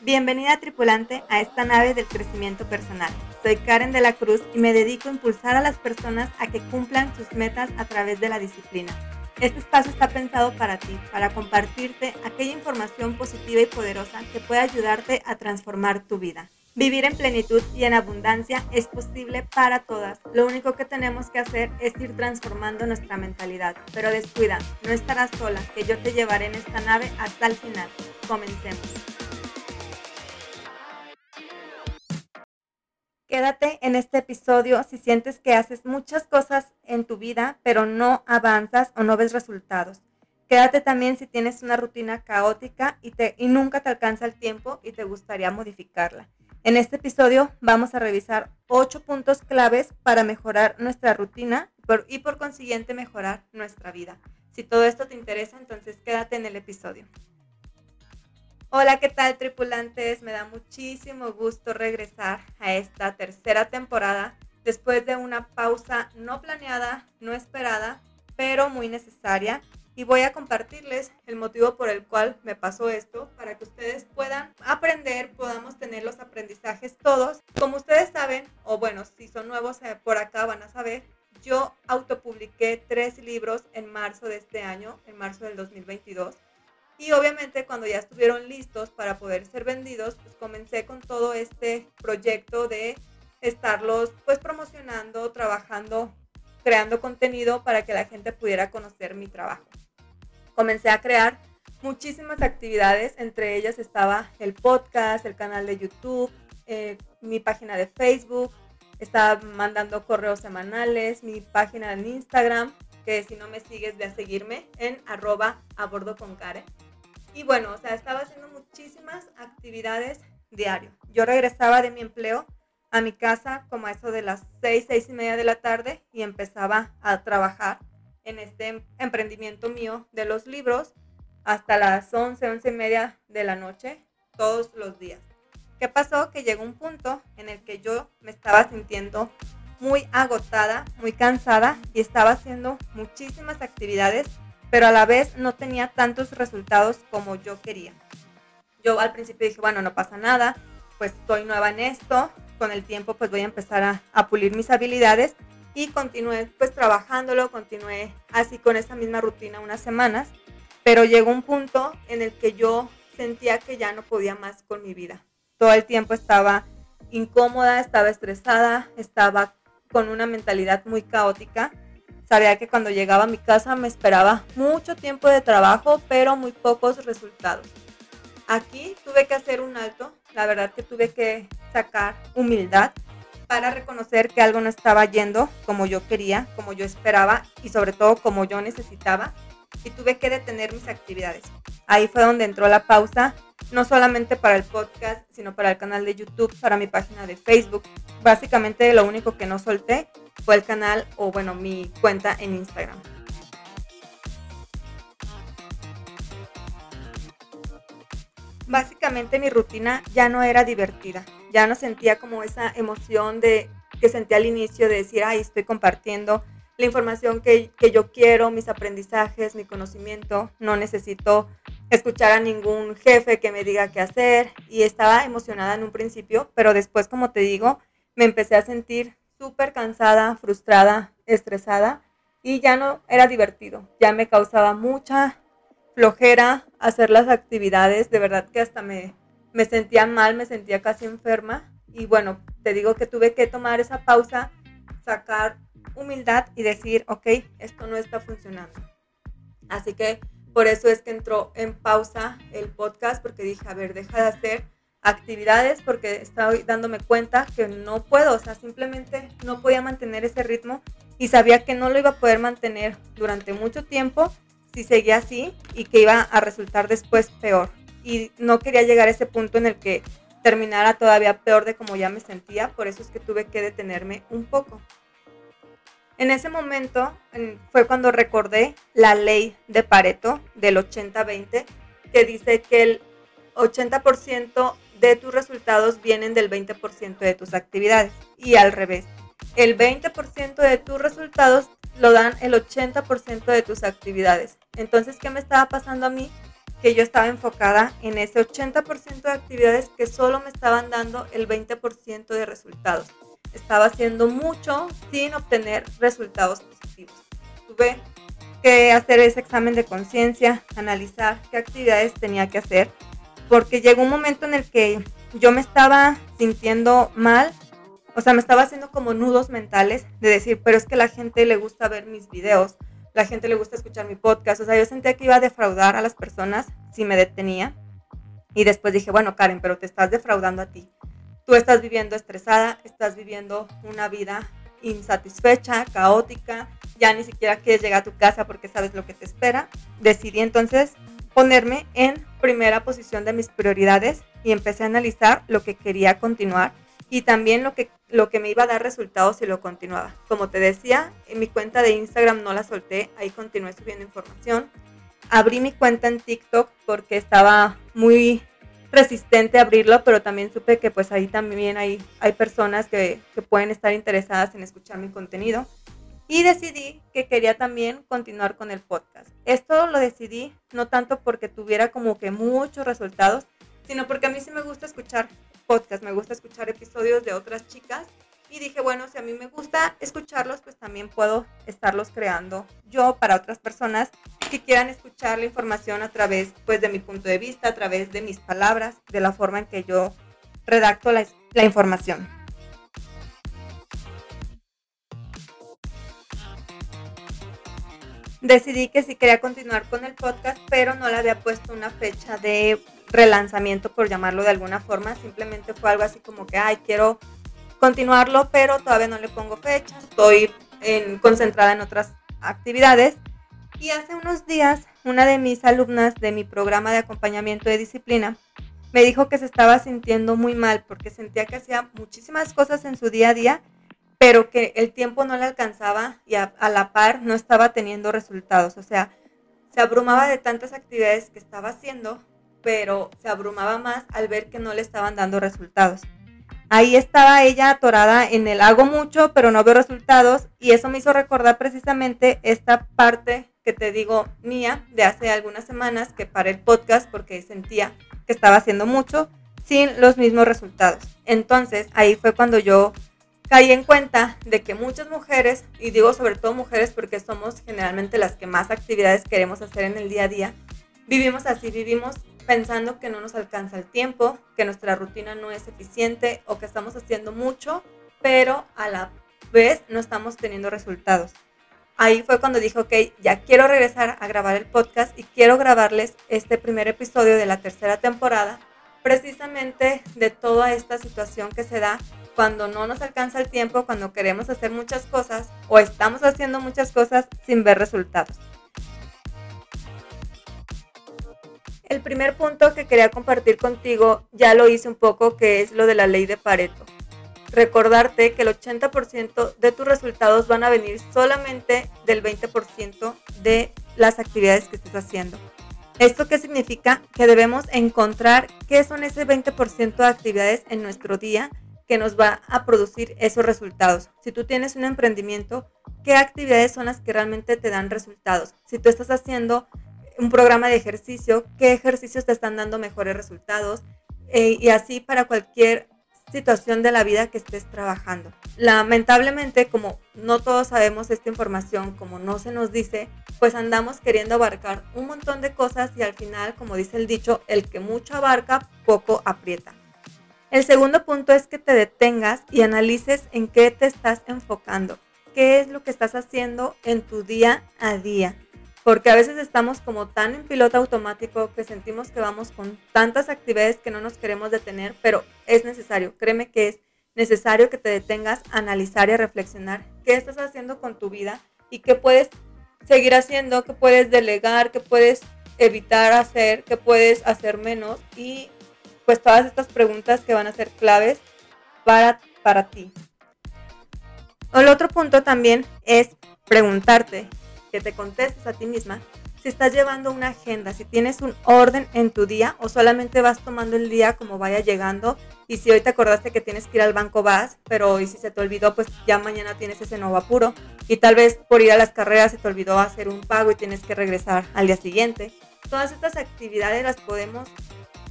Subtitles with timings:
[0.00, 3.10] Bienvenida tripulante a esta nave del crecimiento personal.
[3.42, 6.60] Soy Karen de la Cruz y me dedico a impulsar a las personas a que
[6.60, 8.92] cumplan sus metas a través de la disciplina.
[9.40, 14.60] Este espacio está pensado para ti, para compartirte aquella información positiva y poderosa que puede
[14.60, 16.48] ayudarte a transformar tu vida.
[16.76, 20.20] Vivir en plenitud y en abundancia es posible para todas.
[20.32, 23.74] Lo único que tenemos que hacer es ir transformando nuestra mentalidad.
[23.92, 27.88] Pero descuida, no estarás sola, que yo te llevaré en esta nave hasta el final.
[28.28, 29.27] Comencemos.
[33.28, 38.24] Quédate en este episodio si sientes que haces muchas cosas en tu vida, pero no
[38.26, 40.00] avanzas o no ves resultados.
[40.48, 44.80] Quédate también si tienes una rutina caótica y, te, y nunca te alcanza el tiempo
[44.82, 46.26] y te gustaría modificarla.
[46.64, 51.70] En este episodio vamos a revisar ocho puntos claves para mejorar nuestra rutina
[52.08, 54.18] y por consiguiente mejorar nuestra vida.
[54.52, 57.04] Si todo esto te interesa, entonces quédate en el episodio.
[58.70, 60.20] Hola, ¿qué tal tripulantes?
[60.20, 67.08] Me da muchísimo gusto regresar a esta tercera temporada después de una pausa no planeada,
[67.18, 68.02] no esperada,
[68.36, 69.62] pero muy necesaria.
[69.96, 74.04] Y voy a compartirles el motivo por el cual me pasó esto, para que ustedes
[74.04, 77.40] puedan aprender, podamos tener los aprendizajes todos.
[77.58, 81.04] Como ustedes saben, o bueno, si son nuevos eh, por acá van a saber,
[81.42, 86.34] yo autopubliqué tres libros en marzo de este año, en marzo del 2022
[86.98, 91.86] y obviamente cuando ya estuvieron listos para poder ser vendidos, pues comencé con todo este
[91.96, 92.96] proyecto de
[93.40, 96.12] estarlos pues promocionando, trabajando,
[96.64, 99.64] creando contenido para que la gente pudiera conocer mi trabajo.
[100.56, 101.38] Comencé a crear
[101.82, 106.32] muchísimas actividades, entre ellas estaba el podcast, el canal de YouTube,
[106.66, 108.52] eh, mi página de Facebook,
[108.98, 114.14] estaba mandando correos semanales, mi página en Instagram, que si no me sigues ve a
[114.14, 116.64] seguirme en arroba a con Karen.
[117.34, 120.90] Y bueno, o sea, estaba haciendo muchísimas actividades diario.
[121.12, 122.46] Yo regresaba de mi empleo
[122.90, 126.02] a mi casa como a eso de las seis, seis y media de la tarde
[126.12, 127.78] y empezaba a trabajar
[128.24, 130.94] en este emprendimiento mío de los libros
[131.44, 134.04] hasta las once, once y media de la noche
[134.36, 135.20] todos los días.
[135.78, 136.30] ¿Qué pasó?
[136.30, 139.30] Que llegó un punto en el que yo me estaba sintiendo
[139.80, 144.26] muy agotada, muy cansada y estaba haciendo muchísimas actividades
[144.70, 147.92] pero a la vez no tenía tantos resultados como yo quería.
[148.84, 150.56] Yo al principio dije, bueno, no pasa nada,
[150.98, 154.54] pues estoy nueva en esto, con el tiempo pues voy a empezar a, a pulir
[154.54, 155.34] mis habilidades
[155.74, 160.28] y continué pues trabajándolo, continué así con esa misma rutina unas semanas,
[160.82, 164.82] pero llegó un punto en el que yo sentía que ya no podía más con
[164.82, 165.24] mi vida.
[165.56, 166.66] Todo el tiempo estaba
[167.10, 169.54] incómoda, estaba estresada, estaba
[169.90, 171.72] con una mentalidad muy caótica
[172.28, 176.52] Sabía que cuando llegaba a mi casa me esperaba mucho tiempo de trabajo, pero muy
[176.52, 177.66] pocos resultados.
[178.46, 182.92] Aquí tuve que hacer un alto, la verdad que tuve que sacar humildad
[183.46, 187.94] para reconocer que algo no estaba yendo como yo quería, como yo esperaba y sobre
[187.94, 189.32] todo como yo necesitaba
[189.82, 191.44] y tuve que detener mis actividades.
[191.86, 193.34] Ahí fue donde entró la pausa,
[193.72, 197.36] no solamente para el podcast, sino para el canal de YouTube, para mi página de
[197.36, 197.84] Facebook.
[198.22, 200.08] Básicamente lo único que no solté
[200.44, 202.98] fue el canal o bueno, mi cuenta en Instagram.
[208.66, 214.08] Básicamente mi rutina ya no era divertida, ya no sentía como esa emoción de que
[214.08, 216.44] sentí al inicio de decir, ay, estoy compartiendo
[216.78, 221.48] la información que, que yo quiero, mis aprendizajes, mi conocimiento, no necesito
[221.90, 226.52] escuchar a ningún jefe que me diga qué hacer y estaba emocionada en un principio,
[226.54, 227.80] pero después, como te digo,
[228.14, 232.02] me empecé a sentir súper cansada, frustrada, estresada
[232.42, 235.38] y ya no era divertido, ya me causaba mucha
[235.94, 239.14] flojera hacer las actividades, de verdad que hasta me,
[239.52, 243.80] me sentía mal, me sentía casi enferma y bueno, te digo que tuve que tomar
[243.80, 244.50] esa pausa,
[245.04, 245.58] sacar
[245.94, 247.26] humildad y decir, ok,
[247.58, 248.80] esto no está funcionando.
[249.68, 250.20] Así que
[250.52, 254.28] por eso es que entró en pausa el podcast porque dije, a ver, deja de
[254.28, 254.64] hacer
[255.02, 260.42] actividades porque estaba dándome cuenta que no puedo, o sea, simplemente no podía mantener ese
[260.42, 260.82] ritmo
[261.18, 264.32] y sabía que no lo iba a poder mantener durante mucho tiempo
[264.74, 267.70] si seguía así y que iba a resultar después peor.
[268.04, 270.02] Y no quería llegar a ese punto en el que
[270.42, 274.22] terminara todavía peor de como ya me sentía, por eso es que tuve que detenerme
[274.30, 274.80] un poco.
[276.16, 277.16] En ese momento
[277.70, 281.64] fue cuando recordé la ley de Pareto del 80-20,
[282.12, 283.02] que dice que el
[283.54, 289.04] 80% de tus resultados vienen del 20% de tus actividades y al revés.
[289.56, 291.68] El 20% de tus resultados
[291.98, 294.56] lo dan el 80% de tus actividades.
[294.76, 296.30] Entonces, ¿qué me estaba pasando a mí?
[296.82, 301.48] que yo estaba enfocada en ese 80% de actividades que solo me estaban dando el
[301.48, 303.08] 20% de resultados.
[303.52, 307.14] Estaba haciendo mucho sin obtener resultados positivos.
[307.66, 307.96] Tuve
[308.62, 312.90] que hacer ese examen de conciencia, analizar qué actividades tenía que hacer,
[313.48, 315.02] porque llegó un momento en el que
[315.34, 317.52] yo me estaba sintiendo mal,
[318.14, 321.46] o sea, me estaba haciendo como nudos mentales de decir, pero es que la gente
[321.46, 322.76] le gusta ver mis videos,
[323.14, 324.60] la gente le gusta escuchar mi podcast.
[324.60, 327.74] O sea, yo sentía que iba a defraudar a las personas si me detenía.
[328.54, 330.90] Y después dije, bueno, Karen, pero te estás defraudando a ti.
[331.46, 334.48] Tú estás viviendo estresada, estás viviendo una vida
[334.82, 336.68] insatisfecha, caótica,
[336.98, 339.68] ya ni siquiera quieres llegar a tu casa porque sabes lo que te espera.
[340.00, 340.92] Decidí entonces
[341.38, 346.72] ponerme en primera posición de mis prioridades y empecé a analizar lo que quería continuar
[347.10, 350.16] y también lo que, lo que me iba a dar resultados si lo continuaba.
[350.26, 354.68] Como te decía, en mi cuenta de Instagram no la solté, ahí continué subiendo información.
[355.30, 358.42] Abrí mi cuenta en TikTok porque estaba muy
[358.90, 363.42] resistente a abrirlo, pero también supe que pues ahí también hay, hay personas que, que
[363.42, 365.68] pueden estar interesadas en escuchar mi contenido.
[366.30, 369.30] Y decidí que quería también continuar con el podcast.
[369.46, 373.46] Esto lo decidí no tanto porque tuviera como que muchos resultados,
[373.86, 375.28] sino porque a mí sí me gusta escuchar
[375.66, 378.06] podcast, me gusta escuchar episodios de otras chicas
[378.50, 383.16] y dije, bueno, si a mí me gusta escucharlos, pues también puedo estarlos creando yo
[383.16, 384.10] para otras personas
[384.50, 388.12] que quieran escuchar la información a través pues de mi punto de vista, a través
[388.12, 390.14] de mis palabras, de la forma en que yo
[390.66, 392.37] redacto la información.
[398.40, 402.38] Decidí que sí quería continuar con el podcast, pero no le había puesto una fecha
[402.38, 405.16] de relanzamiento, por llamarlo de alguna forma.
[405.16, 407.18] Simplemente fue algo así como que, ay, quiero
[407.80, 409.98] continuarlo, pero todavía no le pongo fecha.
[409.98, 410.50] Estoy
[410.80, 413.16] en, concentrada en otras actividades.
[413.80, 418.36] Y hace unos días, una de mis alumnas de mi programa de acompañamiento de disciplina
[418.92, 422.96] me dijo que se estaba sintiendo muy mal porque sentía que hacía muchísimas cosas en
[422.96, 423.60] su día a día,
[424.18, 428.76] pero que el tiempo no le alcanzaba y a, la par no estaba teniendo resultados.
[428.76, 429.10] O sea,
[429.72, 432.18] se abrumaba de tantas actividades que estaba haciendo
[432.62, 436.02] pero se abrumaba más al ver que no le estaban dando resultados.
[436.70, 440.98] Ahí estaba ella atorada en el hago mucho, pero no veo resultados y eso me
[440.98, 446.50] hizo recordar precisamente esta parte que te digo mía de hace algunas semanas que paré
[446.50, 447.92] el podcast porque sentía
[448.26, 449.30] que estaba haciendo mucho
[449.64, 451.02] sin los mismos resultados.
[451.24, 452.92] Entonces ahí fue cuando yo
[453.48, 458.18] caí en cuenta de que muchas mujeres, y digo sobre todo mujeres porque somos generalmente
[458.18, 460.54] las que más actividades queremos hacer en el día a día,
[461.06, 462.16] vivimos así, vivimos
[462.46, 466.66] pensando que no nos alcanza el tiempo, que nuestra rutina no es eficiente o que
[466.66, 467.82] estamos haciendo mucho,
[468.22, 469.10] pero a la
[469.52, 471.32] vez no estamos teniendo resultados.
[471.96, 476.14] Ahí fue cuando dije, ok, ya quiero regresar a grabar el podcast y quiero grabarles
[476.28, 478.60] este primer episodio de la tercera temporada,
[479.02, 481.98] precisamente de toda esta situación que se da
[482.38, 486.92] cuando no nos alcanza el tiempo, cuando queremos hacer muchas cosas o estamos haciendo muchas
[486.92, 488.38] cosas sin ver resultados.
[491.88, 495.86] El primer punto que quería compartir contigo ya lo hice un poco, que es lo
[495.86, 496.86] de la ley de Pareto.
[497.50, 504.20] Recordarte que el 80% de tus resultados van a venir solamente del 20% de las
[504.20, 505.38] actividades que estés haciendo.
[505.98, 507.02] ¿Esto qué significa?
[507.16, 511.50] Que debemos encontrar qué son ese 20% de actividades en nuestro día
[511.88, 514.10] que nos va a producir esos resultados.
[514.22, 515.70] Si tú tienes un emprendimiento,
[516.04, 518.54] ¿qué actividades son las que realmente te dan resultados?
[518.66, 519.68] Si tú estás haciendo
[520.18, 523.82] un programa de ejercicio, qué ejercicios te están dando mejores resultados
[524.28, 525.88] eh, y así para cualquier
[526.30, 528.32] situación de la vida que estés trabajando.
[528.58, 534.34] Lamentablemente, como no todos sabemos esta información, como no se nos dice, pues andamos queriendo
[534.34, 538.14] abarcar un montón de cosas y al final, como dice el dicho, el que mucho
[538.14, 539.77] abarca, poco aprieta.
[540.50, 544.98] El segundo punto es que te detengas y analices en qué te estás enfocando,
[545.34, 548.34] qué es lo que estás haciendo en tu día a día
[548.88, 553.28] porque a veces estamos como tan en piloto automático que sentimos que vamos con tantas
[553.28, 556.78] actividades que no nos queremos detener, pero es necesario, créeme que es
[557.14, 561.38] necesario que te detengas a analizar y a reflexionar qué estás haciendo con tu vida
[561.68, 562.30] y qué puedes
[562.86, 565.20] seguir haciendo, qué puedes delegar, qué puedes
[565.58, 568.48] evitar hacer, qué puedes hacer menos y
[569.08, 571.18] pues todas estas preguntas que van a ser claves
[571.82, 572.92] para, para ti.
[574.52, 576.10] El otro punto también es
[576.44, 577.26] preguntarte,
[577.72, 579.00] que te contestes a ti misma
[579.42, 583.38] si estás llevando una agenda, si tienes un orden en tu día o solamente vas
[583.38, 586.82] tomando el día como vaya llegando y si hoy te acordaste que tienes que ir
[586.82, 590.18] al banco vas, pero hoy si se te olvidó pues ya mañana tienes ese nuevo
[590.18, 590.52] apuro
[590.86, 593.54] y tal vez por ir a las carreras se te olvidó hacer un pago y
[593.54, 595.32] tienes que regresar al día siguiente.
[595.70, 597.48] todas estas actividades las podemos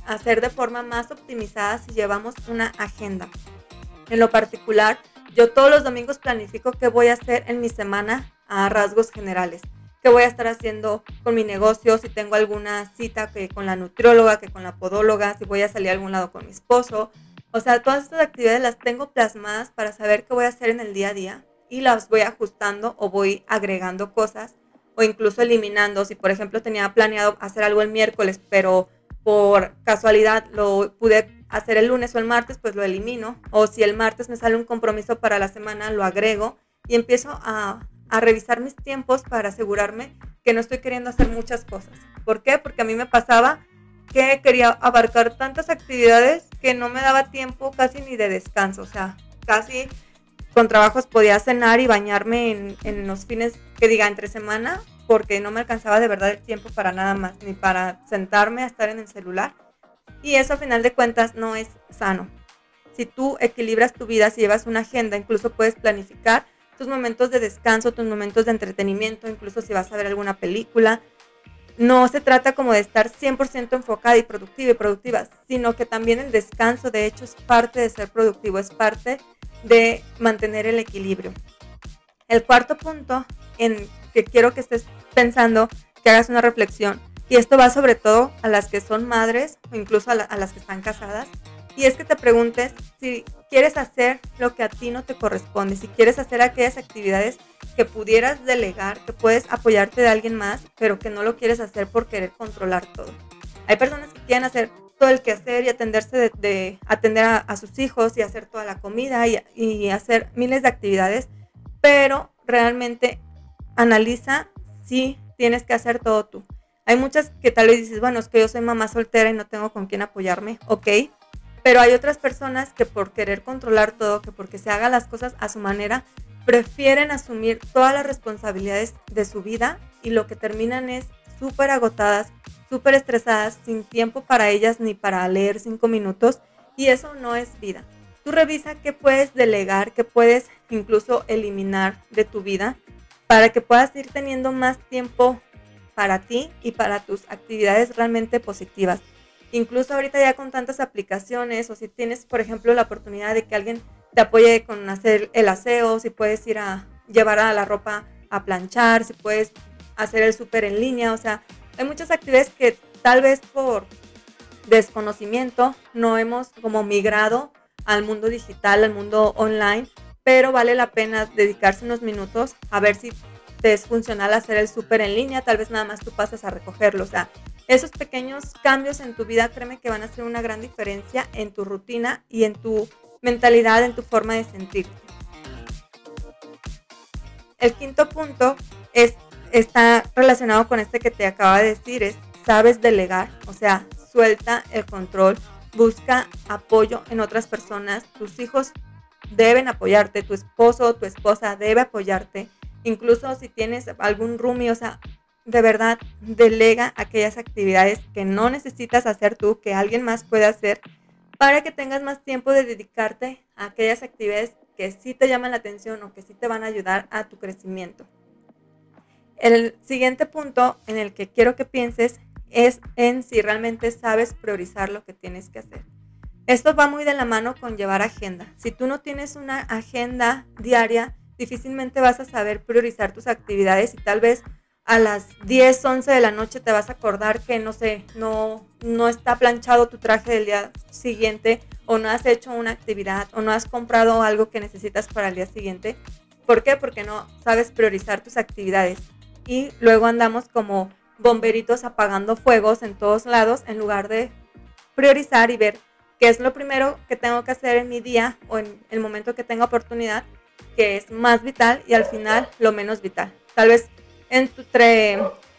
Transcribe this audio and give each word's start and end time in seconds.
hacer 0.07 0.41
de 0.41 0.49
forma 0.49 0.83
más 0.83 1.11
optimizada 1.11 1.77
si 1.77 1.91
llevamos 1.91 2.35
una 2.47 2.67
agenda. 2.77 3.29
En 4.09 4.19
lo 4.19 4.29
particular, 4.29 4.97
yo 5.35 5.51
todos 5.51 5.69
los 5.69 5.83
domingos 5.83 6.17
planifico 6.17 6.71
qué 6.71 6.87
voy 6.87 7.07
a 7.07 7.13
hacer 7.13 7.43
en 7.47 7.61
mi 7.61 7.69
semana 7.69 8.31
a 8.47 8.69
rasgos 8.69 9.11
generales. 9.11 9.61
Qué 10.01 10.09
voy 10.09 10.23
a 10.23 10.27
estar 10.27 10.47
haciendo 10.47 11.03
con 11.23 11.35
mi 11.35 11.43
negocio, 11.43 11.97
si 11.97 12.07
tengo 12.07 12.35
alguna 12.35 12.93
cita 12.95 13.31
que 13.31 13.49
con 13.49 13.65
la 13.65 13.75
nutrióloga, 13.75 14.39
que 14.39 14.47
con 14.47 14.63
la 14.63 14.77
podóloga, 14.77 15.37
si 15.37 15.45
voy 15.45 15.61
a 15.61 15.69
salir 15.69 15.89
a 15.89 15.93
algún 15.93 16.11
lado 16.11 16.31
con 16.31 16.45
mi 16.45 16.51
esposo. 16.51 17.11
O 17.51 17.59
sea, 17.59 17.81
todas 17.81 18.03
estas 18.03 18.21
actividades 18.21 18.61
las 18.61 18.79
tengo 18.79 19.11
plasmadas 19.11 19.71
para 19.71 19.91
saber 19.91 20.25
qué 20.25 20.33
voy 20.33 20.45
a 20.45 20.49
hacer 20.49 20.69
en 20.69 20.79
el 20.79 20.93
día 20.93 21.09
a 21.09 21.13
día 21.13 21.45
y 21.69 21.81
las 21.81 22.07
voy 22.07 22.21
ajustando 22.21 22.95
o 22.97 23.09
voy 23.09 23.43
agregando 23.47 24.13
cosas 24.13 24.55
o 24.95 25.03
incluso 25.03 25.41
eliminando. 25.41 26.05
Si 26.05 26.15
por 26.15 26.31
ejemplo 26.31 26.61
tenía 26.61 26.93
planeado 26.93 27.37
hacer 27.39 27.63
algo 27.63 27.81
el 27.81 27.89
miércoles, 27.89 28.39
pero 28.49 28.89
por 29.27 29.75
casualidad 29.83 30.45
lo 30.53 30.95
pude 30.97 31.43
hacer 31.49 31.75
el 31.75 31.87
lunes 31.87 32.15
o 32.15 32.17
el 32.17 32.23
martes, 32.23 32.59
pues 32.59 32.75
lo 32.75 32.83
elimino. 32.83 33.37
O 33.51 33.67
si 33.67 33.83
el 33.83 33.93
martes 33.93 34.29
me 34.29 34.37
sale 34.37 34.55
un 34.55 34.63
compromiso 34.63 35.19
para 35.19 35.37
la 35.37 35.49
semana, 35.49 35.91
lo 35.91 36.05
agrego 36.05 36.55
y 36.87 36.95
empiezo 36.95 37.37
a, 37.43 37.85
a 38.07 38.19
revisar 38.21 38.61
mis 38.61 38.77
tiempos 38.77 39.23
para 39.23 39.49
asegurarme 39.49 40.15
que 40.45 40.53
no 40.53 40.61
estoy 40.61 40.77
queriendo 40.77 41.09
hacer 41.09 41.27
muchas 41.27 41.65
cosas. 41.65 41.91
¿Por 42.23 42.41
qué? 42.41 42.57
Porque 42.57 42.83
a 42.83 42.85
mí 42.85 42.95
me 42.95 43.05
pasaba 43.05 43.59
que 44.13 44.39
quería 44.41 44.69
abarcar 44.69 45.37
tantas 45.37 45.69
actividades 45.69 46.45
que 46.61 46.73
no 46.73 46.87
me 46.87 47.01
daba 47.01 47.29
tiempo 47.29 47.71
casi 47.71 47.99
ni 47.99 48.15
de 48.15 48.29
descanso. 48.29 48.83
O 48.83 48.85
sea, 48.85 49.17
casi 49.45 49.89
con 50.53 50.69
trabajos 50.69 51.05
podía 51.05 51.37
cenar 51.41 51.81
y 51.81 51.87
bañarme 51.87 52.51
en, 52.51 52.77
en 52.85 53.05
los 53.05 53.25
fines 53.25 53.59
que 53.77 53.89
diga 53.89 54.07
entre 54.07 54.29
semana 54.29 54.81
porque 55.07 55.39
no 55.39 55.51
me 55.51 55.61
alcanzaba 55.61 55.99
de 55.99 56.07
verdad 56.07 56.29
el 56.29 56.41
tiempo 56.41 56.69
para 56.69 56.91
nada 56.91 57.15
más, 57.15 57.33
ni 57.43 57.53
para 57.53 58.05
sentarme 58.07 58.63
a 58.63 58.67
estar 58.67 58.89
en 58.89 58.99
el 58.99 59.07
celular 59.07 59.55
y 60.21 60.35
eso 60.35 60.53
a 60.53 60.57
final 60.57 60.83
de 60.83 60.93
cuentas 60.93 61.35
no 61.35 61.55
es 61.55 61.67
sano. 61.89 62.27
Si 62.95 63.05
tú 63.05 63.37
equilibras 63.39 63.93
tu 63.93 64.05
vida, 64.07 64.29
si 64.29 64.41
llevas 64.41 64.65
una 64.65 64.81
agenda, 64.81 65.17
incluso 65.17 65.51
puedes 65.51 65.75
planificar 65.75 66.45
tus 66.77 66.87
momentos 66.87 67.29
de 67.31 67.39
descanso, 67.39 67.91
tus 67.91 68.05
momentos 68.05 68.45
de 68.45 68.51
entretenimiento, 68.51 69.29
incluso 69.29 69.61
si 69.61 69.73
vas 69.73 69.91
a 69.91 69.97
ver 69.97 70.07
alguna 70.07 70.37
película. 70.37 71.01
No 71.77 72.07
se 72.07 72.21
trata 72.21 72.53
como 72.53 72.73
de 72.73 72.79
estar 72.79 73.09
100% 73.09 73.73
enfocada 73.73 74.17
y 74.17 74.23
productiva 74.23 74.71
y 74.71 74.73
productiva, 74.73 75.27
sino 75.47 75.75
que 75.75 75.85
también 75.85 76.19
el 76.19 76.31
descanso, 76.31 76.89
de 76.89 77.05
hecho, 77.05 77.23
es 77.23 77.35
parte 77.35 77.79
de 77.79 77.89
ser 77.89 78.09
productivo, 78.09 78.57
es 78.57 78.71
parte 78.71 79.19
de 79.63 80.03
mantener 80.19 80.65
el 80.65 80.79
equilibrio. 80.79 81.33
El 82.27 82.43
cuarto 82.43 82.77
punto 82.77 83.25
en 83.59 83.87
que 84.13 84.23
quiero 84.23 84.55
que 84.55 84.61
estés 84.61 84.85
pensando, 85.17 85.67
que 86.03 86.11
hagas 86.11 86.29
una 86.29 86.41
reflexión, 86.41 87.01
y 87.27 87.37
esto 87.37 87.57
va 87.57 87.71
sobre 87.71 87.95
todo 87.95 88.31
a 88.43 88.47
las 88.47 88.67
que 88.67 88.81
son 88.81 89.07
madres 89.07 89.57
o 89.71 89.75
incluso 89.75 90.11
a, 90.11 90.15
las 90.15 90.53
que 90.53 90.59
están 90.59 90.81
casadas. 90.81 91.27
Y 91.75 91.85
es 91.85 91.95
que 91.95 92.05
te 92.05 92.15
preguntes 92.15 92.73
si 92.99 93.25
quieres 93.49 93.77
hacer 93.77 94.19
lo 94.37 94.53
que 94.53 94.61
a 94.61 94.69
ti 94.69 94.91
no 94.91 95.03
te 95.03 95.15
corresponde, 95.15 95.75
si 95.75 95.87
quieres 95.87 96.19
hacer 96.19 96.43
aquellas 96.43 96.77
actividades 96.77 97.39
que 97.75 97.83
pudieras 97.83 98.45
delegar, 98.45 98.99
que 99.05 99.13
puedes 99.13 99.51
apoyarte 99.51 100.01
de 100.01 100.07
alguien 100.07 100.35
más, 100.35 100.61
pero 100.77 100.99
que 100.99 101.09
no 101.09 101.23
lo 101.23 101.35
quieres 101.35 101.59
hacer 101.61 101.87
por 101.87 102.05
querer 102.05 102.29
controlar 102.37 102.85
todo. 102.85 103.11
Hay 103.65 103.77
personas 103.77 104.13
que 104.13 104.21
quieren 104.21 104.43
hacer 104.43 104.69
todo 104.99 105.09
el 105.09 105.23
quehacer 105.23 105.63
y 105.63 105.69
atenderse 105.69 106.29
de, 106.29 106.77
atender 106.85 107.25
a, 107.25 107.57
sus 107.57 107.79
hijos 107.79 108.15
y 108.17 108.21
hacer 108.21 108.45
toda 108.45 108.65
la 108.65 108.79
comida 108.79 109.25
y, 109.27 109.43
y 109.55 109.89
hacer 109.89 110.29
miles 110.35 110.61
de 110.61 110.67
actividades, 110.67 111.27
pero 111.81 112.31
realmente 112.45 113.19
analiza 113.75 114.49
si 114.87 115.19
tienes 115.37 115.63
que 115.63 115.73
hacer 115.73 115.99
todo 115.99 116.25
tú. 116.25 116.45
Hay 116.85 116.95
muchas 116.95 117.31
que 117.41 117.51
tal 117.51 117.67
vez 117.67 117.79
dices, 117.79 117.99
bueno, 117.99 118.19
es 118.19 118.29
que 118.29 118.39
yo 118.39 118.47
soy 118.47 118.61
mamá 118.61 118.87
soltera 118.87 119.29
y 119.29 119.33
no 119.33 119.45
tengo 119.45 119.73
con 119.73 119.87
quién 119.87 120.01
apoyarme, 120.01 120.57
ok. 120.67 120.87
Pero 121.61 121.81
hay 121.81 121.91
otras 121.91 122.17
personas 122.17 122.71
que 122.71 122.85
por 122.85 123.11
querer 123.11 123.43
controlar 123.43 123.91
todo, 123.91 124.21
que 124.21 124.31
porque 124.31 124.57
se 124.57 124.69
hagan 124.69 124.93
las 124.93 125.07
cosas 125.07 125.35
a 125.39 125.49
su 125.49 125.59
manera, 125.59 126.05
prefieren 126.45 127.11
asumir 127.11 127.59
todas 127.73 127.93
las 127.93 128.05
responsabilidades 128.05 128.93
de 129.11 129.25
su 129.25 129.43
vida 129.43 129.79
y 130.01 130.11
lo 130.11 130.27
que 130.27 130.37
terminan 130.37 130.89
es 130.89 131.05
súper 131.39 131.71
agotadas, 131.71 132.29
súper 132.69 132.93
estresadas, 132.93 133.57
sin 133.65 133.83
tiempo 133.83 134.21
para 134.21 134.49
ellas 134.49 134.79
ni 134.79 134.93
para 134.93 135.27
leer 135.27 135.59
cinco 135.59 135.89
minutos 135.89 136.39
y 136.77 136.87
eso 136.87 137.13
no 137.15 137.35
es 137.35 137.59
vida. 137.59 137.83
Tú 138.23 138.31
revisa 138.31 138.75
qué 138.75 138.93
puedes 138.93 139.33
delegar, 139.33 139.91
qué 139.91 140.05
puedes 140.05 140.45
incluso 140.69 141.25
eliminar 141.27 142.01
de 142.11 142.23
tu 142.23 142.41
vida 142.41 142.77
para 143.27 143.49
que 143.49 143.61
puedas 143.61 143.95
ir 143.95 144.07
teniendo 144.07 144.51
más 144.51 144.77
tiempo 144.89 145.39
para 145.93 146.19
ti 146.19 146.51
y 146.61 146.71
para 146.71 146.99
tus 147.01 147.23
actividades 147.29 147.95
realmente 147.95 148.39
positivas. 148.39 149.01
Incluso 149.51 149.93
ahorita 149.93 150.19
ya 150.19 150.33
con 150.33 150.51
tantas 150.51 150.79
aplicaciones 150.79 151.69
o 151.69 151.75
si 151.75 151.87
tienes, 151.87 152.25
por 152.25 152.41
ejemplo, 152.41 152.73
la 152.73 152.83
oportunidad 152.83 153.33
de 153.33 153.45
que 153.45 153.55
alguien 153.55 153.81
te 154.13 154.21
apoye 154.21 154.63
con 154.63 154.89
hacer 154.89 155.29
el 155.33 155.47
aseo, 155.47 155.99
si 155.99 156.09
puedes 156.09 156.45
ir 156.47 156.59
a 156.59 156.87
llevar 157.07 157.39
a 157.39 157.53
la 157.53 157.65
ropa 157.65 158.05
a 158.29 158.43
planchar, 158.45 159.03
si 159.03 159.13
puedes 159.13 159.51
hacer 159.95 160.23
el 160.23 160.33
súper 160.33 160.65
en 160.65 160.79
línea, 160.79 161.13
o 161.13 161.17
sea, 161.17 161.43
hay 161.77 161.85
muchas 161.85 162.11
actividades 162.11 162.49
que 162.49 162.77
tal 163.01 163.21
vez 163.21 163.39
por 163.39 163.85
desconocimiento 164.67 165.75
no 165.93 166.17
hemos 166.17 166.49
como 166.61 166.83
migrado 166.83 167.51
al 167.85 168.03
mundo 168.03 168.27
digital, 168.27 168.83
al 168.83 168.93
mundo 168.93 169.33
online, 169.37 169.87
pero 170.27 170.51
vale 170.51 170.75
la 170.75 170.91
pena 170.91 171.25
dedicarse 171.25 171.85
unos 171.85 172.01
minutos 172.01 172.57
a 172.69 172.81
ver 172.81 172.97
si 172.97 173.13
te 173.61 173.71
es 173.71 173.85
funcional 173.85 174.33
hacer 174.33 174.57
el 174.57 174.67
súper 174.67 174.99
en 174.99 175.15
línea, 175.15 175.41
tal 175.41 175.55
vez 175.55 175.71
nada 175.71 175.85
más 175.85 176.01
tú 176.01 176.11
pasas 176.11 176.43
a 176.43 176.49
recogerlo. 176.49 177.05
O 177.05 177.07
sea, 177.07 177.29
esos 177.69 177.91
pequeños 177.91 178.51
cambios 178.61 178.99
en 178.99 179.13
tu 179.13 179.23
vida, 179.23 179.47
créeme 179.47 179.79
que 179.79 179.89
van 179.89 180.01
a 180.01 180.07
hacer 180.07 180.25
una 180.25 180.41
gran 180.41 180.59
diferencia 180.59 181.29
en 181.31 181.53
tu 181.53 181.63
rutina 181.63 182.25
y 182.27 182.43
en 182.43 182.55
tu 182.55 182.89
mentalidad, 183.21 183.85
en 183.85 183.95
tu 183.95 184.01
forma 184.01 184.33
de 184.33 184.43
sentirte. 184.43 184.91
El 187.57 187.71
quinto 187.75 188.09
punto 188.09 188.57
es, 188.91 189.13
está 189.53 190.03
relacionado 190.13 190.67
con 190.67 190.81
este 190.81 190.99
que 190.99 191.09
te 191.09 191.25
acaba 191.25 191.59
de 191.59 191.69
decir, 191.69 192.03
es 192.03 192.17
sabes 192.45 192.81
delegar, 192.81 193.29
o 193.45 193.53
sea, 193.53 193.87
suelta 194.11 194.65
el 194.73 194.85
control, 194.85 195.37
busca 195.77 196.27
apoyo 196.49 197.01
en 197.09 197.21
otras 197.21 197.47
personas, 197.47 198.03
tus 198.19 198.39
hijos 198.39 198.73
deben 199.31 199.67
apoyarte, 199.67 200.23
tu 200.23 200.33
esposo 200.33 200.85
o 200.85 200.95
tu 200.95 201.05
esposa 201.05 201.55
debe 201.55 201.81
apoyarte 201.81 202.49
incluso 202.87 203.33
si 203.35 203.49
tienes 203.49 203.89
algún 203.97 204.37
roomie, 204.37 204.71
o 204.71 204.75
sea, 204.75 204.99
de 205.45 205.61
verdad, 205.61 205.97
delega 206.21 206.93
aquellas 206.95 207.37
actividades 207.37 207.99
que 208.13 208.25
no 208.25 208.49
necesitas 208.49 209.05
hacer 209.05 209.35
tú, 209.35 209.59
que 209.61 209.73
alguien 209.73 210.03
más 210.03 210.23
puede 210.23 210.45
hacer, 210.45 210.81
para 211.37 211.61
que 211.63 211.71
tengas 211.71 212.01
más 212.01 212.23
tiempo 212.23 212.51
de 212.51 212.65
dedicarte 212.65 213.43
a 213.55 213.65
aquellas 213.65 214.03
actividades 214.03 214.55
que 214.75 214.91
sí 214.91 215.13
te 215.13 215.27
llaman 215.27 215.51
la 215.51 215.57
atención 215.57 216.01
o 216.03 216.13
que 216.13 216.21
sí 216.21 216.33
te 216.33 216.47
van 216.47 216.63
a 216.63 216.67
ayudar 216.67 217.07
a 217.11 217.25
tu 217.25 217.37
crecimiento. 217.37 218.05
El 219.37 219.75
siguiente 219.83 220.25
punto 220.25 220.77
en 220.87 220.97
el 220.97 221.13
que 221.13 221.29
quiero 221.29 221.55
que 221.55 221.65
pienses 221.65 222.19
es 222.49 222.79
en 222.95 223.23
si 223.23 223.41
realmente 223.41 223.91
sabes 223.91 224.33
priorizar 224.33 224.89
lo 224.89 225.03
que 225.03 225.13
tienes 225.13 225.49
que 225.49 225.59
hacer. 225.59 225.85
Esto 226.47 226.73
va 226.73 226.87
muy 226.87 227.03
de 227.03 227.13
la 227.13 227.25
mano 227.25 227.55
con 227.59 227.75
llevar 227.75 228.01
agenda. 228.01 228.47
Si 228.55 228.71
tú 228.71 228.87
no 228.87 229.01
tienes 229.01 229.35
una 229.35 229.59
agenda 229.59 230.45
diaria, 230.59 231.13
difícilmente 231.37 231.99
vas 231.99 232.21
a 232.21 232.25
saber 232.25 232.63
priorizar 232.63 233.11
tus 233.11 233.27
actividades 233.27 233.93
y 233.93 233.97
tal 233.97 234.21
vez 234.21 234.43
a 234.85 234.97
las 234.97 235.27
10, 235.43 235.83
11 235.83 236.09
de 236.09 236.21
la 236.21 236.31
noche 236.31 236.61
te 236.61 236.71
vas 236.71 236.87
a 236.87 236.93
acordar 236.93 237.41
que 237.41 237.59
no 237.59 237.73
sé, 237.73 238.05
no, 238.15 238.65
no 238.79 239.09
está 239.09 239.35
planchado 239.35 239.89
tu 239.89 239.97
traje 239.97 240.31
del 240.31 240.45
día 240.45 240.71
siguiente 240.89 241.59
o 241.85 241.97
no 241.97 242.09
has 242.09 242.25
hecho 242.25 242.53
una 242.53 242.71
actividad 242.71 243.27
o 243.33 243.41
no 243.41 243.51
has 243.51 243.65
comprado 243.65 244.23
algo 244.23 244.49
que 244.49 244.61
necesitas 244.61 245.09
para 245.09 245.27
el 245.27 245.35
día 245.35 245.47
siguiente. 245.47 245.97
¿Por 246.45 246.63
qué? 246.63 246.77
Porque 246.77 247.03
no 247.03 247.27
sabes 247.43 247.71
priorizar 247.71 248.23
tus 248.23 248.37
actividades. 248.37 248.99
Y 249.45 249.71
luego 249.81 250.05
andamos 250.05 250.47
como 250.47 250.89
bomberitos 251.17 251.83
apagando 251.83 252.37
fuegos 252.37 252.83
en 252.83 252.95
todos 252.95 253.25
lados 253.25 253.63
en 253.67 253.77
lugar 253.77 254.07
de 254.07 254.31
priorizar 254.95 255.51
y 255.51 255.57
ver 255.57 255.77
qué 256.19 256.29
es 256.29 256.39
lo 256.39 256.53
primero 256.53 256.99
que 257.07 257.15
tengo 257.15 257.43
que 257.43 257.51
hacer 257.51 257.77
en 257.77 257.89
mi 257.89 258.01
día 258.01 258.37
o 258.47 258.57
en 258.57 258.79
el 258.89 258.99
momento 258.99 259.35
que 259.35 259.43
tenga 259.43 259.65
oportunidad 259.65 260.23
que 260.75 260.97
es 260.97 261.11
más 261.11 261.43
vital 261.43 261.83
y 261.87 261.93
al 261.93 262.05
final 262.05 262.47
lo 262.59 262.71
menos 262.71 263.01
vital. 263.01 263.33
Tal 263.55 263.69
vez 263.69 263.89
en 264.29 264.47
tu, 264.47 264.63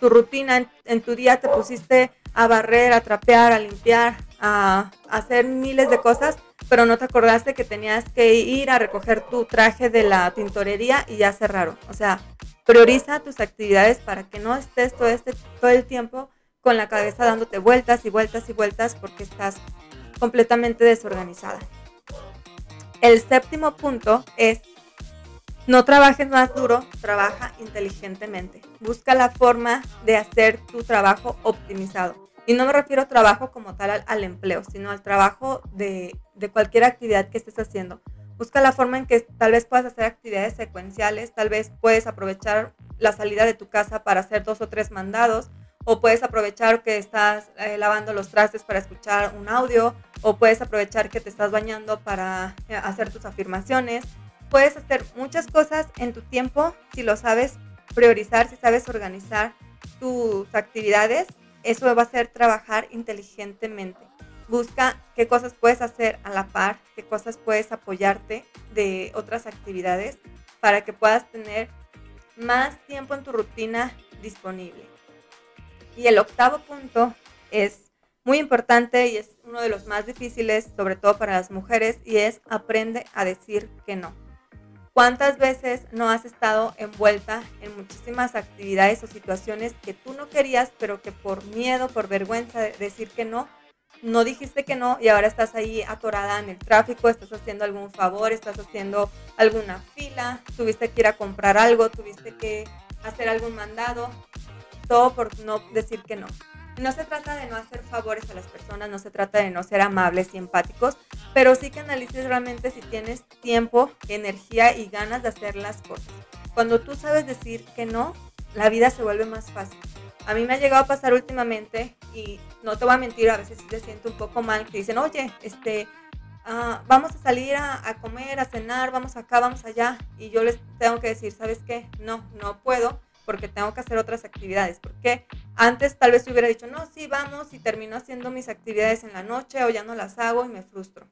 tu 0.00 0.08
rutina, 0.08 0.70
en, 0.84 1.00
tu 1.00 1.16
día 1.16 1.40
te 1.40 1.48
pusiste 1.48 2.12
a 2.34 2.46
barrer, 2.46 2.92
a 2.92 3.00
trapear, 3.00 3.52
a 3.52 3.58
limpiar, 3.58 4.16
a, 4.40 4.92
hacer 5.08 5.44
miles 5.46 5.90
de 5.90 6.00
cosas, 6.00 6.36
pero 6.68 6.86
no 6.86 6.98
te 6.98 7.06
acordaste 7.06 7.54
que 7.54 7.64
tenías 7.64 8.04
que 8.10 8.34
ir 8.34 8.70
a 8.70 8.78
recoger 8.78 9.22
tu 9.22 9.44
traje 9.44 9.90
de 9.90 10.04
la 10.04 10.30
tintorería 10.30 11.04
y 11.08 11.16
ya 11.16 11.32
cerraron. 11.32 11.76
O 11.88 11.94
sea, 11.94 12.20
prioriza 12.64 13.20
tus 13.20 13.40
actividades 13.40 13.98
para 13.98 14.22
que 14.24 14.38
no 14.38 14.54
estés 14.54 14.94
todo, 14.94 15.08
este, 15.08 15.32
todo 15.60 15.70
el 15.70 15.84
tiempo 15.84 16.30
con 16.60 16.76
la 16.76 16.88
cabeza 16.88 17.24
dándote 17.24 17.58
vueltas 17.58 18.04
y 18.04 18.10
vueltas 18.10 18.48
y 18.48 18.52
vueltas 18.52 18.94
porque 18.94 19.24
estás 19.24 19.56
completamente 20.18 20.84
desorganizada. 20.84 21.58
El 23.00 23.20
séptimo 23.20 23.76
punto 23.76 24.24
es 24.36 24.60
No 25.66 25.84
trabajes 25.84 26.28
más 26.28 26.54
duro, 26.54 26.84
trabaja 27.00 27.52
inteligentemente. 27.60 28.62
Busca 28.80 29.14
la 29.14 29.30
forma 29.30 29.82
de 30.04 30.16
hacer 30.16 30.58
tu 30.66 30.82
trabajo 30.82 31.36
optimizado. 31.42 32.14
Y 32.46 32.54
no 32.54 32.64
me 32.64 32.72
refiero 32.72 33.02
a 33.02 33.08
trabajo 33.08 33.50
como 33.50 33.76
tal 33.76 34.02
al, 34.06 34.24
empleo, 34.24 34.62
sino 34.64 34.90
al 34.90 35.02
trabajo 35.02 35.60
de, 35.72 36.18
de 36.34 36.48
cualquier 36.48 36.84
actividad 36.84 37.28
que 37.28 37.36
estés 37.36 37.58
haciendo. 37.58 38.00
Busca 38.38 38.62
la 38.62 38.72
forma 38.72 38.96
en 38.96 39.06
que 39.06 39.20
tal 39.20 39.52
vez 39.52 39.66
puedas 39.66 39.84
hacer 39.84 40.04
actividades 40.04 40.54
secuenciales, 40.54 41.34
tal 41.34 41.50
vez 41.50 41.72
puedes 41.80 42.06
aprovechar 42.06 42.72
la 42.98 43.12
salida 43.12 43.44
de 43.44 43.54
tu 43.54 43.68
casa 43.68 44.04
para 44.04 44.20
hacer 44.20 44.44
dos 44.44 44.60
o 44.60 44.68
tres 44.68 44.90
mandados, 44.90 45.50
o 45.90 46.02
puedes 46.02 46.22
aprovechar 46.22 46.82
que 46.82 46.98
estás 46.98 47.50
eh, 47.56 47.78
lavando 47.78 48.12
los 48.12 48.28
trastes 48.28 48.62
para 48.62 48.78
escuchar 48.78 49.34
un 49.38 49.48
audio, 49.48 49.94
o 50.20 50.36
puedes 50.36 50.60
aprovechar 50.60 51.08
que 51.08 51.18
te 51.18 51.30
estás 51.30 51.50
bañando 51.50 52.00
para 52.00 52.54
eh, 52.68 52.76
hacer 52.76 53.10
tus 53.10 53.24
afirmaciones. 53.24 54.04
Puedes 54.50 54.76
hacer 54.76 55.02
muchas 55.16 55.46
cosas 55.46 55.86
en 55.96 56.12
tu 56.12 56.20
tiempo 56.20 56.74
si 56.92 57.02
lo 57.02 57.16
sabes 57.16 57.54
priorizar, 57.94 58.50
si 58.50 58.56
sabes 58.56 58.86
organizar 58.86 59.54
tus 59.98 60.54
actividades. 60.54 61.26
Eso 61.62 61.94
va 61.94 62.02
a 62.02 62.10
ser 62.10 62.28
trabajar 62.28 62.86
inteligentemente. 62.90 64.00
Busca 64.46 65.02
qué 65.16 65.26
cosas 65.26 65.54
puedes 65.58 65.80
hacer 65.80 66.18
a 66.22 66.28
la 66.28 66.48
par, 66.48 66.80
qué 66.96 67.02
cosas 67.02 67.38
puedes 67.38 67.72
apoyarte 67.72 68.44
de 68.74 69.10
otras 69.14 69.46
actividades 69.46 70.18
para 70.60 70.84
que 70.84 70.92
puedas 70.92 71.32
tener 71.32 71.70
más 72.36 72.76
tiempo 72.86 73.14
en 73.14 73.24
tu 73.24 73.32
rutina 73.32 73.90
disponible. 74.20 74.97
Y 75.98 76.06
el 76.06 76.16
octavo 76.18 76.60
punto 76.60 77.12
es 77.50 77.90
muy 78.22 78.38
importante 78.38 79.08
y 79.08 79.16
es 79.16 79.30
uno 79.42 79.60
de 79.60 79.68
los 79.68 79.86
más 79.86 80.06
difíciles, 80.06 80.68
sobre 80.76 80.94
todo 80.94 81.18
para 81.18 81.32
las 81.32 81.50
mujeres, 81.50 81.98
y 82.04 82.18
es 82.18 82.40
aprende 82.48 83.04
a 83.14 83.24
decir 83.24 83.68
que 83.84 83.96
no. 83.96 84.14
¿Cuántas 84.92 85.38
veces 85.38 85.86
no 85.90 86.08
has 86.08 86.24
estado 86.24 86.72
envuelta 86.78 87.42
en 87.62 87.76
muchísimas 87.76 88.36
actividades 88.36 89.02
o 89.02 89.08
situaciones 89.08 89.74
que 89.82 89.92
tú 89.92 90.12
no 90.12 90.28
querías, 90.28 90.70
pero 90.78 91.02
que 91.02 91.10
por 91.10 91.42
miedo, 91.46 91.88
por 91.88 92.06
vergüenza 92.06 92.60
de 92.60 92.70
decir 92.78 93.10
que 93.10 93.24
no, 93.24 93.48
no 94.00 94.22
dijiste 94.22 94.64
que 94.64 94.76
no 94.76 94.98
y 95.00 95.08
ahora 95.08 95.26
estás 95.26 95.56
ahí 95.56 95.82
atorada 95.82 96.38
en 96.38 96.50
el 96.50 96.58
tráfico, 96.58 97.08
estás 97.08 97.32
haciendo 97.32 97.64
algún 97.64 97.90
favor, 97.90 98.30
estás 98.30 98.56
haciendo 98.60 99.10
alguna 99.36 99.84
fila, 99.96 100.44
tuviste 100.56 100.92
que 100.92 101.00
ir 101.00 101.06
a 101.08 101.16
comprar 101.16 101.58
algo, 101.58 101.90
tuviste 101.90 102.36
que 102.36 102.68
hacer 103.02 103.28
algún 103.28 103.56
mandado, 103.56 104.10
todo 104.88 105.14
por 105.14 105.38
no 105.40 105.60
decir 105.72 106.02
que 106.02 106.16
no. 106.16 106.26
No 106.78 106.92
se 106.92 107.04
trata 107.04 107.34
de 107.34 107.46
no 107.46 107.56
hacer 107.56 107.82
favores 107.82 108.30
a 108.30 108.34
las 108.34 108.46
personas, 108.46 108.88
no 108.88 108.98
se 108.98 109.10
trata 109.10 109.38
de 109.38 109.50
no 109.50 109.62
ser 109.64 109.80
amables 109.80 110.30
y 110.32 110.38
empáticos, 110.38 110.96
pero 111.34 111.54
sí 111.54 111.70
que 111.70 111.80
analices 111.80 112.24
realmente 112.26 112.70
si 112.70 112.80
tienes 112.80 113.24
tiempo, 113.42 113.90
energía 114.08 114.76
y 114.76 114.86
ganas 114.86 115.22
de 115.22 115.28
hacer 115.28 115.56
las 115.56 115.82
cosas. 115.82 116.06
Cuando 116.54 116.80
tú 116.80 116.94
sabes 116.94 117.26
decir 117.26 117.64
que 117.76 117.84
no, 117.84 118.14
la 118.54 118.68
vida 118.70 118.90
se 118.90 119.02
vuelve 119.02 119.24
más 119.24 119.50
fácil. 119.50 119.78
A 120.26 120.34
mí 120.34 120.44
me 120.44 120.54
ha 120.54 120.58
llegado 120.58 120.84
a 120.84 120.86
pasar 120.86 121.14
últimamente 121.14 121.96
y 122.14 122.38
no 122.62 122.76
te 122.76 122.84
voy 122.84 122.94
a 122.94 122.98
mentir, 122.98 123.30
a 123.30 123.36
veces 123.36 123.58
te 123.66 123.80
siento 123.80 124.10
un 124.10 124.16
poco 124.16 124.42
mal, 124.42 124.66
que 124.66 124.78
dicen, 124.78 124.98
oye, 124.98 125.32
este, 125.42 125.88
ah, 126.44 126.82
vamos 126.86 127.12
a 127.12 127.18
salir 127.18 127.56
a, 127.56 127.88
a, 127.88 128.00
comer, 128.00 128.38
a 128.38 128.44
cenar, 128.44 128.92
vamos 128.92 129.16
acá, 129.16 129.40
vamos 129.40 129.64
allá. 129.64 129.98
Y 130.16 130.30
yo 130.30 130.44
les 130.44 130.60
tengo 130.78 131.00
que 131.00 131.08
decir, 131.08 131.32
¿sabes 131.32 131.58
qué? 131.66 131.88
No, 131.98 132.24
no 132.40 132.60
puedo 132.62 133.00
porque 133.28 133.46
tengo 133.46 133.74
que 133.74 133.80
hacer 133.80 133.98
otras 133.98 134.24
actividades. 134.24 134.80
Porque 134.80 135.26
antes 135.54 135.98
tal 135.98 136.12
vez 136.12 136.26
hubiera 136.28 136.48
dicho, 136.48 136.66
no, 136.66 136.86
sí, 136.86 137.08
vamos 137.08 137.52
y 137.52 137.58
termino 137.58 137.94
haciendo 137.94 138.30
mis 138.30 138.48
actividades 138.48 139.04
en 139.04 139.12
la 139.12 139.22
noche 139.22 139.62
o 139.64 139.68
ya 139.68 139.82
no 139.82 139.94
las 139.94 140.18
hago 140.18 140.46
y 140.46 140.48
me 140.48 140.62
frustro. 140.62 141.06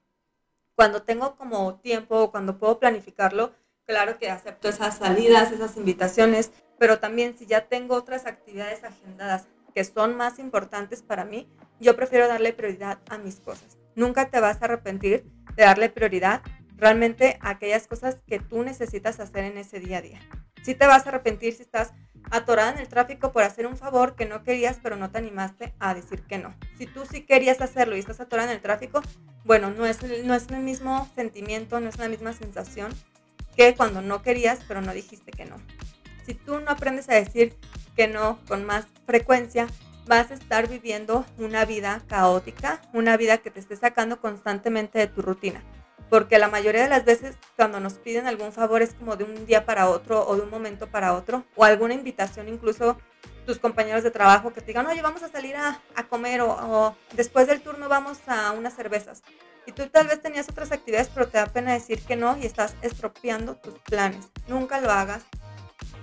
Cuando 0.75 1.03
tengo 1.03 1.37
como 1.37 1.75
tiempo 1.75 2.19
o 2.19 2.31
cuando 2.31 2.57
puedo 2.57 2.79
planificarlo, 2.79 3.53
claro 3.85 4.19
que 4.19 4.31
acepto 4.31 4.71
esas 4.71 4.97
salidas, 4.97 5.53
esas 5.53 5.77
invitaciones, 5.77 6.53
pero 6.79 7.01
también 7.01 7.37
si 7.37 7.45
ya 7.45 7.69
tengo 7.69 7.95
otras 7.95 8.25
actividades 8.25 8.83
agendadas 8.83 9.47
que 9.75 9.85
son 9.85 10.17
más 10.17 10.39
importantes 10.39 11.03
para 11.03 11.27
mí, 11.27 11.47
yo 11.81 11.97
prefiero 11.97 12.29
darle 12.29 12.55
prioridad 12.55 12.99
a 13.11 13.19
mis 13.19 13.41
cosas. 13.41 13.77
Nunca 13.95 14.31
te 14.31 14.41
vas 14.41 14.63
a 14.63 14.65
arrepentir 14.65 15.27
de 15.55 15.65
darle 15.65 15.91
prioridad 15.91 16.41
realmente 16.79 17.37
a 17.43 17.51
aquellas 17.51 17.87
cosas 17.87 18.17
que 18.27 18.39
tú 18.39 18.63
necesitas 18.63 19.21
hacer 19.21 19.45
en 19.45 19.59
ese 19.59 19.81
día 19.81 19.99
a 19.99 20.03
día. 20.03 20.21
Si 20.67 20.75
te 20.75 20.85
vas 20.85 21.07
a 21.07 21.11
arrepentir 21.11 21.55
si 21.55 21.63
estás 21.63 21.93
atorada 22.31 22.73
en 22.73 22.79
el 22.79 22.89
tráfico 22.89 23.33
por 23.33 23.43
hacer 23.43 23.67
un 23.67 23.77
favor 23.77 24.17
que 24.17 24.27
no 24.27 24.43
querías, 24.43 24.79
pero 24.83 24.97
no 24.97 25.11
te 25.11 25.19
animaste 25.19 25.75
a 25.79 25.95
decir 25.95 26.23
que 26.23 26.39
no. 26.39 26.55
Si 26.79 26.87
tú 26.87 27.05
sí 27.11 27.23
querías 27.23 27.61
hacerlo 27.61 27.97
y 27.97 28.01
estás 28.01 28.21
atorada 28.21 28.51
en 28.51 28.57
el 28.57 28.63
tráfico, 28.63 29.03
bueno, 29.45 29.71
no 29.71 29.87
es, 29.87 30.03
no 30.03 30.35
es 30.35 30.49
el 30.49 30.59
mismo 30.59 31.09
sentimiento, 31.15 31.81
no 31.81 31.89
es 31.89 31.99
la 31.99 32.09
misma 32.09 32.33
sensación 32.33 32.93
que 33.57 33.75
cuando 33.75 34.03
no 34.03 34.23
querías, 34.23 34.61
pero 34.69 34.83
no 34.83 34.93
dijiste 34.93 35.31
que 35.31 35.47
no. 35.47 35.57
Si 36.25 36.35
tú 36.35 36.61
no 36.61 36.71
aprendes 36.71 37.09
a 37.09 37.15
decir 37.15 37.57
que 37.97 38.09
no 38.09 38.39
con 38.49 38.65
más 38.65 38.87
frecuencia, 39.07 39.67
vas 40.07 40.31
a 40.31 40.35
estar 40.35 40.69
viviendo 40.69 41.25
una 41.39 41.65
vida 41.65 42.03
caótica, 42.09 42.83
una 42.93 43.17
vida 43.17 43.39
que 43.39 43.51
te 43.51 43.61
esté 43.61 43.77
sacando 43.77 44.21
constantemente 44.21 44.99
de 44.99 45.07
tu 45.07 45.23
rutina. 45.23 45.63
Porque 46.11 46.39
la 46.39 46.49
mayoría 46.49 46.83
de 46.83 46.89
las 46.89 47.05
veces 47.05 47.37
cuando 47.57 47.81
nos 47.81 47.95
piden 47.95 48.27
algún 48.27 48.53
favor 48.53 48.83
es 48.83 48.95
como 48.95 49.17
de 49.17 49.25
un 49.25 49.47
día 49.47 49.67
para 49.67 49.89
otro 49.89 50.27
o 50.27 50.37
de 50.37 50.43
un 50.43 50.51
momento 50.51 50.87
para 50.89 51.15
otro, 51.15 51.45
o 51.57 51.65
alguna 51.65 51.95
invitación 51.95 52.49
incluso 52.49 52.97
tus 53.45 53.59
compañeros 53.59 54.03
de 54.03 54.11
trabajo 54.11 54.53
que 54.53 54.61
te 54.61 54.69
digan, 54.69 54.87
oye, 54.87 55.03
vamos 55.03 55.23
a 55.23 55.29
salir 55.29 55.57
a, 55.57 55.81
comer 56.09 56.41
o, 56.41 56.51
o, 56.51 56.97
después 57.13 57.47
del 57.47 57.61
turno 57.61 57.89
vamos 57.89 58.19
a 58.27 58.53
unas 58.53 58.75
cervezas. 58.75 59.23
Y 59.67 59.73
tú 59.73 59.89
tal 59.89 60.07
vez 60.07 60.21
tenías 60.23 60.49
otras 60.49 60.71
actividades, 60.71 61.11
pero 61.13 61.29
te 61.29 61.39
da 61.39 61.47
pena 61.47 61.73
decir 61.73 62.01
que 62.03 62.15
no 62.15 62.37
y 62.37 62.47
estás 62.47 62.77
estropeando 62.83 63.57
tus 63.57 63.79
planes. 63.81 64.29
Nunca 64.47 64.81
lo 64.81 64.91
hagas. 64.91 65.25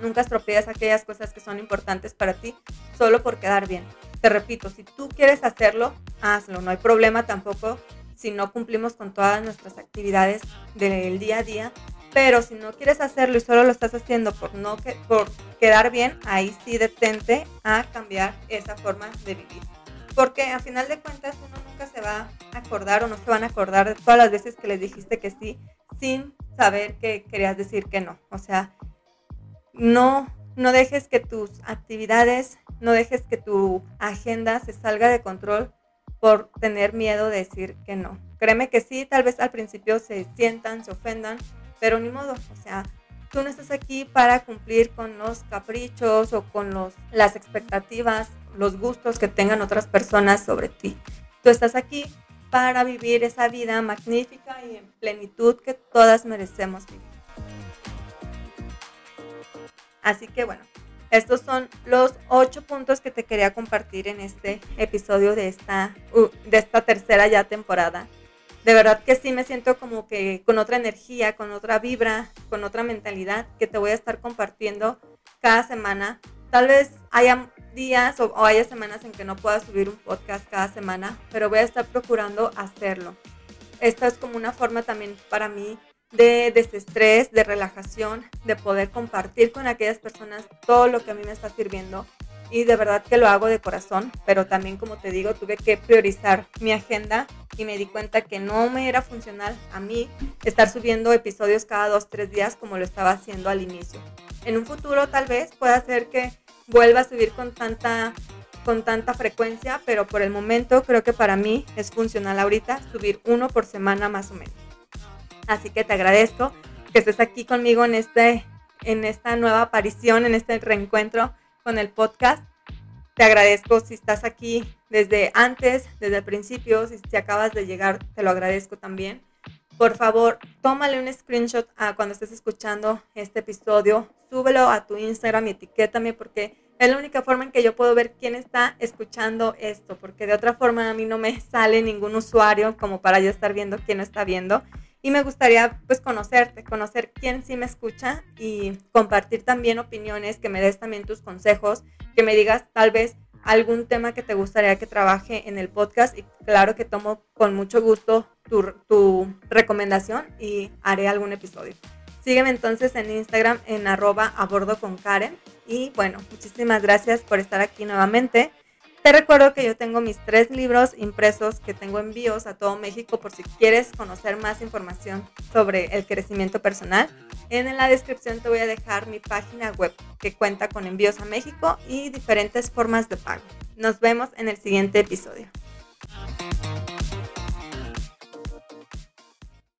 Nunca 0.02 0.22
estropeas 0.22 0.68
aquellas 0.68 1.06
cosas 1.06 1.34
que 1.34 1.40
son 1.40 1.60
importantes 1.60 2.14
para 2.14 2.34
ti 2.34 2.56
solo 2.98 3.24
por 3.24 3.38
quedar 3.38 3.68
bien. 3.68 3.86
Te 4.20 4.28
repito, 4.28 4.70
si 4.70 4.84
tú 4.84 5.08
quieres 5.08 5.44
hacerlo, 5.44 5.94
hazlo. 6.22 6.62
No 6.62 6.72
hay 6.72 6.78
problema 6.78 7.26
tampoco 7.26 7.80
si 8.24 8.32
no 8.32 8.54
cumplimos 8.54 8.94
con 8.94 9.14
todas 9.14 9.44
nuestras 9.44 9.78
actividades 9.78 10.42
del 10.76 11.20
día 11.20 11.40
a 11.40 11.44
día. 11.44 11.74
Pero 12.14 12.42
si 12.42 12.54
no 12.54 12.72
quieres 12.72 13.02
hacerlo 13.02 13.38
y 13.38 13.42
solo 13.42 13.66
lo 13.66 13.72
estás 13.72 13.94
haciendo 13.94 14.32
por, 14.32 14.56
no 14.56 14.78
por 15.10 15.30
quedar 15.60 15.92
bien, 15.92 16.18
ahí 16.26 16.56
sí 16.64 16.78
detente 16.78 17.46
a 17.66 17.84
cambiar 17.92 18.34
esa 18.48 18.78
forma 18.78 19.10
de 19.26 19.36
vivir 19.36 19.62
porque 20.16 20.44
a 20.44 20.60
final 20.60 20.88
de 20.88 21.00
cuentas 21.00 21.36
uno 21.44 21.58
nunca 21.68 21.88
se 21.88 22.00
va 22.00 22.30
a 22.54 22.58
acordar 22.60 23.04
o 23.04 23.08
no 23.08 23.18
se 23.18 23.32
van 23.32 23.44
a 23.44 23.48
acordar 23.48 23.88
de 23.90 23.96
todas 23.96 24.20
las 24.20 24.30
veces 24.30 24.56
que 24.56 24.68
les 24.68 24.80
dijiste 24.80 25.20
que 25.20 25.32
sí 25.32 25.58
sin 26.00 26.36
saber 26.56 27.00
que 27.00 27.24
querías 27.24 27.58
decir 27.58 27.86
que 27.86 28.00
no. 28.00 28.20
O 28.30 28.38
sea, 28.38 28.76
no, 29.74 30.32
no 30.56 30.72
dejes 30.72 31.08
que 31.08 31.20
tus 31.20 31.50
actividades, 31.66 32.60
no 32.80 32.92
dejes 32.92 33.24
que 33.24 33.38
tu 33.38 33.84
agenda 33.98 34.60
se 34.60 34.72
salga 34.72 35.10
de 35.10 35.24
control 35.24 35.74
por 36.24 36.50
tener 36.62 36.94
miedo 36.94 37.30
de 37.30 37.40
decir 37.40 37.76
que 37.86 37.98
no. 37.98 38.18
Créeme 38.40 38.70
que 38.70 38.80
sí, 38.80 39.06
tal 39.06 39.24
vez 39.24 39.42
al 39.42 39.52
principio 39.52 40.00
se 40.00 40.26
sientan, 40.38 40.86
se 40.86 40.92
ofendan, 40.92 41.38
pero 41.82 42.00
ni 42.00 42.08
modo, 42.08 42.32
o 42.32 42.64
sea, 42.64 42.84
tú 43.30 43.44
no 43.44 43.50
estás 43.50 43.72
aquí 43.72 44.06
para 44.06 44.46
cumplir 44.46 44.92
con 44.92 45.18
los 45.18 45.40
caprichos 45.50 46.32
o 46.32 46.44
con 46.44 46.74
los, 46.74 46.94
las 47.12 47.36
expectativas 47.36 48.30
los 48.56 48.80
gustos 48.80 49.20
que 49.20 49.28
tengan 49.28 49.62
otras 49.62 49.86
personas 49.86 50.46
sobre 50.46 50.70
ti. 50.70 50.96
Tú 51.42 51.50
estás 51.50 51.76
aquí 51.76 52.06
para 52.50 52.86
vivir 52.86 53.26
esa 53.26 53.50
vida 53.50 53.82
magnífica 53.82 54.64
y 54.64 54.78
en 54.78 54.86
plenitud 55.02 55.60
que 55.60 55.74
todas 55.74 56.24
merecemos 56.24 56.86
vivir. 56.86 57.04
Así 60.02 60.28
que 60.28 60.46
bueno, 60.46 60.62
estos 61.14 61.42
son 61.42 61.70
los 61.86 62.16
ocho 62.28 62.64
puntos 62.64 63.00
que 63.00 63.12
te 63.12 63.24
quería 63.24 63.54
compartir 63.54 64.08
en 64.08 64.20
este 64.20 64.60
episodio 64.78 65.36
de 65.36 65.48
esta, 65.48 65.96
de 66.46 66.58
esta 66.58 66.82
tercera 66.82 67.28
ya 67.28 67.44
temporada. 67.44 68.08
De 68.66 68.74
verdad 68.74 69.04
que 69.04 69.16
sí 69.16 69.32
me 69.32 69.44
siento 69.44 69.78
como 69.78 70.08
que 70.08 70.42
con 70.44 70.58
otra 70.58 70.76
energía, 70.76 71.36
con 71.36 71.52
otra 71.52 71.78
vibra, 71.78 72.32
con 72.50 72.64
otra 72.64 72.82
mentalidad 72.82 73.46
que 73.60 73.68
te 73.68 73.78
voy 73.78 73.92
a 73.92 73.94
estar 73.94 74.22
compartiendo 74.22 75.00
cada 75.40 75.62
semana. 75.62 76.20
Tal 76.50 76.68
vez 76.68 76.90
haya 77.12 77.52
días 77.76 78.20
o, 78.20 78.44
haya 78.44 78.64
semanas 78.64 79.06
en 79.06 79.12
que 79.12 79.24
no 79.24 79.36
pueda 79.36 79.60
subir 79.60 79.90
un 79.90 79.98
podcast 79.98 80.50
cada 80.50 80.68
semana, 80.74 81.20
pero 81.32 81.48
voy 81.48 81.60
a 81.60 81.64
estar 81.64 81.86
procurando 81.86 82.50
hacerlo. 82.56 83.16
Esta 83.82 84.08
es 84.08 84.16
como 84.16 84.36
una 84.36 84.52
forma 84.52 84.82
también 84.82 85.16
para 85.30 85.48
mí 85.48 85.78
de 86.14 86.52
desestrés, 86.54 87.32
de 87.32 87.44
relajación, 87.44 88.24
de 88.46 88.56
poder 88.56 88.92
compartir 88.92 89.52
con 89.52 89.68
aquellas 89.68 89.98
personas 89.98 90.44
todo 90.66 90.88
lo 90.88 91.04
que 91.04 91.12
a 91.12 91.14
mí 91.14 91.24
me 91.26 91.32
está 91.32 91.50
sirviendo. 91.50 92.06
Y 92.52 92.66
de 92.66 92.76
verdad 92.76 93.04
que 93.04 93.18
lo 93.18 93.28
hago 93.28 93.48
de 93.48 93.60
corazón, 93.60 94.12
pero 94.26 94.46
también 94.46 94.78
como 94.78 94.98
te 94.98 95.12
digo, 95.12 95.34
tuve 95.34 95.58
que 95.58 95.76
priorizar 95.76 96.46
mi 96.60 96.72
agenda 96.72 97.26
y 97.58 97.66
me 97.66 97.78
di 97.78 97.88
cuenta 97.88 98.22
que 98.22 98.40
no 98.40 98.70
me 98.70 98.88
era 98.88 99.02
funcional 99.02 99.58
a 99.74 99.80
mí 99.80 100.08
estar 100.44 100.70
subiendo 100.70 101.12
episodios 101.14 101.66
cada 101.66 101.90
dos, 101.90 102.10
tres 102.10 102.30
días 102.32 102.56
como 102.56 102.78
lo 102.78 102.84
estaba 102.84 103.12
haciendo 103.12 103.50
al 103.50 103.62
inicio. 103.62 104.00
En 104.46 104.58
un 104.58 104.68
futuro 104.68 105.10
tal 105.10 105.26
vez 105.26 105.52
pueda 105.58 105.84
ser 105.84 106.08
que 106.08 106.32
vuelva 106.68 107.00
a 107.00 107.04
subir 107.06 107.32
con 107.32 107.54
tanta, 107.54 108.14
con 108.64 108.84
tanta 108.84 109.16
frecuencia, 109.16 109.82
pero 109.86 110.06
por 110.06 110.22
el 110.22 110.30
momento 110.30 110.84
creo 110.84 111.04
que 111.04 111.14
para 111.14 111.36
mí 111.36 111.66
es 111.76 111.90
funcional 111.90 112.38
ahorita 112.40 112.82
subir 112.92 113.20
uno 113.26 113.48
por 113.48 113.66
semana 113.66 114.10
más 114.10 114.30
o 114.30 114.36
menos. 114.36 114.73
Así 115.48 115.70
que 115.70 115.84
te 115.84 115.94
agradezco 115.94 116.54
que 116.92 117.00
estés 117.00 117.20
aquí 117.20 117.46
conmigo 117.46 117.86
en, 117.86 117.96
este, 117.96 118.46
en 118.84 119.04
esta 119.04 119.36
nueva 119.36 119.62
aparición, 119.62 120.26
en 120.26 120.36
este 120.36 120.60
reencuentro 120.60 121.34
con 121.64 121.78
el 121.78 121.90
podcast. 121.90 122.44
Te 123.16 123.24
agradezco 123.24 123.80
si 123.80 123.94
estás 123.94 124.24
aquí 124.24 124.64
desde 124.90 125.32
antes, 125.34 125.88
desde 126.00 126.18
el 126.18 126.24
principio, 126.24 126.88
si, 126.88 126.98
si 126.98 127.16
acabas 127.16 127.52
de 127.54 127.66
llegar, 127.66 128.00
te 128.16 128.24
lo 128.24 128.30
agradezco 128.30 128.78
también. 128.78 129.22
Por 129.78 129.98
favor, 129.98 130.40
tómale 130.62 131.00
un 131.00 131.12
screenshot 131.12 131.68
a 131.76 131.96
cuando 131.96 132.14
estés 132.14 132.32
escuchando 132.32 133.02
este 133.16 133.40
episodio, 133.40 134.08
súbelo 134.30 134.70
a 134.70 134.86
tu 134.86 134.98
Instagram 134.98 135.48
y 135.48 135.52
etiquétame 135.52 136.14
porque 136.14 136.64
es 136.80 136.90
la 136.90 136.98
única 136.98 137.22
forma 137.22 137.44
en 137.44 137.52
que 137.52 137.64
yo 137.64 137.76
puedo 137.76 137.96
ver 137.96 138.14
quién 138.14 138.36
está 138.36 138.76
escuchando 138.80 139.56
esto, 139.60 139.98
porque 139.98 140.28
de 140.28 140.34
otra 140.34 140.54
forma 140.54 140.90
a 140.90 140.94
mí 140.94 141.06
no 141.06 141.18
me 141.18 141.40
sale 141.40 141.82
ningún 141.82 142.16
usuario 142.16 142.78
como 142.78 143.02
para 143.02 143.20
yo 143.20 143.30
estar 143.30 143.54
viendo 143.54 143.78
quién 143.78 144.00
está 144.00 144.26
viendo. 144.26 144.64
Y 145.04 145.12
me 145.12 145.22
gustaría 145.22 145.82
pues 145.86 146.00
conocerte, 146.00 146.64
conocer 146.64 147.12
quién 147.12 147.44
sí 147.44 147.58
me 147.58 147.66
escucha 147.66 148.24
y 148.40 148.78
compartir 148.94 149.44
también 149.44 149.78
opiniones, 149.78 150.38
que 150.38 150.48
me 150.48 150.62
des 150.62 150.80
también 150.80 151.04
tus 151.04 151.22
consejos, 151.22 151.84
que 152.16 152.24
me 152.24 152.36
digas 152.36 152.64
tal 152.74 152.92
vez 152.92 153.18
algún 153.44 153.86
tema 153.86 154.14
que 154.14 154.24
te 154.24 154.34
gustaría 154.34 154.78
que 154.78 154.88
trabaje 154.88 155.50
en 155.50 155.58
el 155.58 155.68
podcast 155.68 156.18
y 156.18 156.24
claro 156.46 156.76
que 156.76 156.86
tomo 156.86 157.22
con 157.34 157.54
mucho 157.54 157.82
gusto 157.82 158.26
tu, 158.50 158.64
tu 158.88 159.28
recomendación 159.50 160.26
y 160.40 160.72
haré 160.82 161.10
algún 161.10 161.34
episodio. 161.34 161.74
Sígueme 162.24 162.50
entonces 162.50 162.96
en 162.96 163.12
Instagram 163.12 163.60
en 163.68 163.86
arroba 163.88 164.34
a 164.38 164.46
bordo 164.46 164.80
con 164.80 164.96
Karen. 164.96 165.38
Y 165.68 165.92
bueno, 165.96 166.20
muchísimas 166.32 166.82
gracias 166.82 167.20
por 167.22 167.40
estar 167.40 167.60
aquí 167.60 167.84
nuevamente. 167.84 168.52
Te 169.04 169.12
recuerdo 169.12 169.54
que 169.54 169.66
yo 169.66 169.76
tengo 169.76 170.00
mis 170.00 170.18
tres 170.26 170.50
libros 170.50 170.92
impresos 170.96 171.60
que 171.60 171.74
tengo 171.74 172.00
envíos 172.00 172.48
a 172.48 172.56
todo 172.56 172.78
México 172.78 173.20
por 173.20 173.34
si 173.34 173.44
quieres 173.44 173.90
conocer 173.98 174.38
más 174.38 174.62
información 174.62 175.28
sobre 175.52 175.88
el 175.88 176.06
crecimiento 176.06 176.62
personal. 176.62 177.10
En 177.50 177.66
la 177.76 177.90
descripción 177.90 178.40
te 178.40 178.48
voy 178.48 178.60
a 178.60 178.66
dejar 178.66 179.08
mi 179.08 179.20
página 179.20 179.74
web 179.74 179.94
que 180.20 180.34
cuenta 180.34 180.70
con 180.70 180.88
envíos 180.88 181.20
a 181.20 181.26
México 181.26 181.78
y 181.86 182.12
diferentes 182.12 182.72
formas 182.72 183.10
de 183.10 183.18
pago. 183.18 183.44
Nos 183.76 184.00
vemos 184.00 184.30
en 184.38 184.48
el 184.48 184.56
siguiente 184.56 185.00
episodio. 185.00 185.50